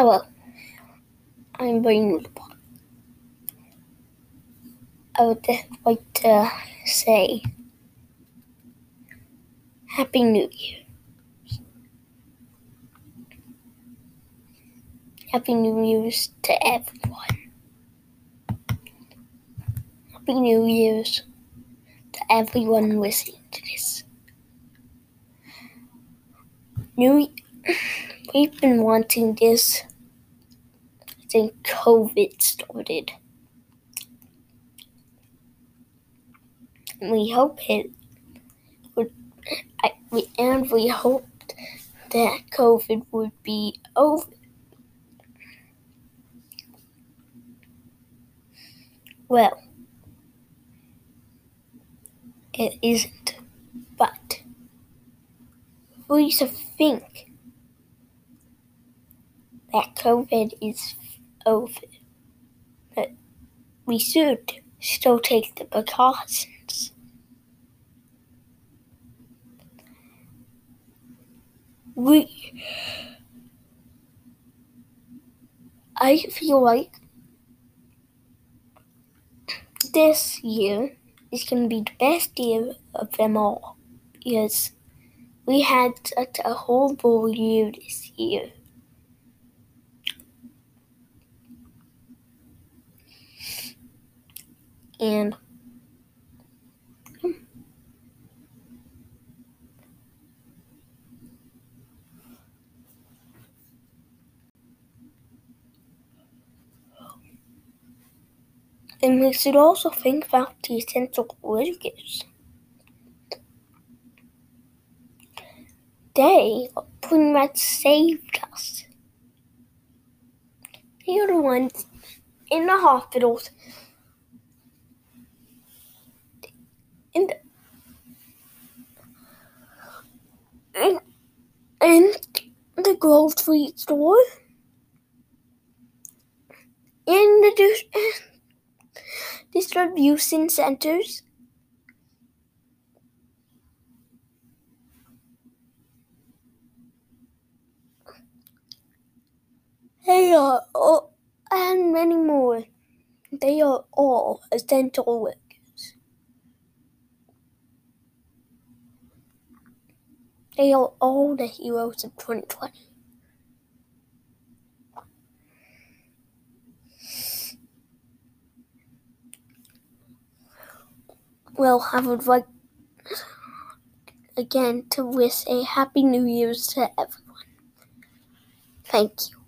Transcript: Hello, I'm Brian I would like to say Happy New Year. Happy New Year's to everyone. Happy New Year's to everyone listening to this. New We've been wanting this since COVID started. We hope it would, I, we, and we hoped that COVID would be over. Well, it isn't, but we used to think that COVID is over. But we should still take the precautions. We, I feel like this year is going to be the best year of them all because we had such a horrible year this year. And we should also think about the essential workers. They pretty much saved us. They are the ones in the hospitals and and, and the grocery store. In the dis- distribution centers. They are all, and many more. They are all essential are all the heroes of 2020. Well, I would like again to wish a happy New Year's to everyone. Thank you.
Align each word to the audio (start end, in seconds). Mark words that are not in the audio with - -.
Hello, 0.00 0.22
I'm 1.56 1.82
Brian 1.82 2.24
I 5.14 5.24
would 5.26 5.46
like 5.84 6.12
to 6.14 6.50
say 6.86 7.42
Happy 9.84 10.22
New 10.22 10.48
Year. 10.50 10.78
Happy 15.32 15.52
New 15.52 15.84
Year's 15.84 16.30
to 16.44 16.66
everyone. 16.66 17.50
Happy 20.12 20.32
New 20.32 20.64
Year's 20.64 21.24
to 22.12 22.20
everyone 22.30 23.00
listening 23.00 23.42
to 23.50 23.60
this. 23.60 24.04
New 26.96 27.28
We've 28.34 28.60
been 28.60 28.84
wanting 28.84 29.34
this 29.34 29.82
since 31.30 31.52
COVID 31.62 32.42
started. 32.42 33.12
We 37.00 37.30
hope 37.30 37.60
it 37.70 37.90
would, 38.96 39.12
I, 39.84 39.92
we, 40.10 40.26
and 40.38 40.68
we 40.72 40.88
hoped 40.88 41.54
that 42.10 42.40
COVID 42.52 43.06
would 43.12 43.30
be 43.44 43.78
over. 43.94 44.26
Well, 49.28 49.62
it 52.52 52.76
isn't, 52.82 53.36
but 53.96 54.42
we 56.08 56.24
used 56.24 56.40
to 56.40 56.48
think 56.48 57.30
that 59.72 59.94
COVID 59.94 60.54
is 60.60 60.96
over. 61.46 61.80
But 62.94 63.10
we 63.86 63.98
should 63.98 64.52
still 64.80 65.20
take 65.20 65.56
the 65.56 65.64
precautions. 65.66 66.92
We, 71.94 72.28
I 75.96 76.16
feel 76.30 76.60
like 76.60 76.90
this 79.92 80.42
year 80.42 80.96
is 81.30 81.44
going 81.44 81.62
to 81.62 81.68
be 81.68 81.80
the 81.82 81.92
best 81.98 82.38
year 82.38 82.74
of 82.94 83.12
them 83.12 83.36
all 83.36 83.76
because 84.12 84.72
we 85.46 85.62
had 85.62 85.92
such 86.06 86.38
a 86.44 86.54
horrible 86.54 87.28
year 87.34 87.72
this 87.72 88.12
year. 88.16 88.52
And 95.00 95.36
we 109.02 109.30
should 109.32 109.56
also 109.56 109.90
think 109.90 110.26
about 110.28 110.62
the 110.62 110.76
essential 110.78 111.36
workers. 111.42 112.22
They 116.14 116.68
pretty 117.00 117.32
much 117.32 117.56
saved 117.58 118.38
us. 118.52 118.84
They 121.06 121.18
are 121.20 121.26
the 121.26 121.38
ones 121.42 121.84
in 122.50 122.66
the 122.66 122.78
hospitals 122.78 123.50
and 127.14 127.32
and, 130.74 131.00
and 131.80 132.16
the 132.76 132.96
grocery 132.98 133.72
store. 133.76 134.18
In 137.06 137.40
the 137.42 137.52
dis- 137.56 137.84
distribution 139.52 140.48
centers. 140.48 141.22
They 150.04 150.34
are 150.34 150.66
all, 150.74 151.14
and 151.50 151.90
many 151.90 152.14
more. 152.14 152.64
They 153.32 153.60
are 153.62 153.86
all 153.92 154.42
essential 154.52 155.22
are 160.74 160.92
all 161.00 161.34
the 161.34 161.46
heroes 161.46 162.04
of 162.04 162.16
2020. 162.16 162.86
Well, 171.56 171.88
I 171.92 172.00
would 172.00 172.26
like 172.26 172.46
again 174.36 174.84
to 174.90 175.04
wish 175.04 175.46
a 175.46 175.62
happy 175.62 176.02
New 176.02 176.24
Year's 176.26 176.66
to 176.68 176.90
everyone. 176.98 177.44
Thank 178.84 179.30
you. 179.30 179.39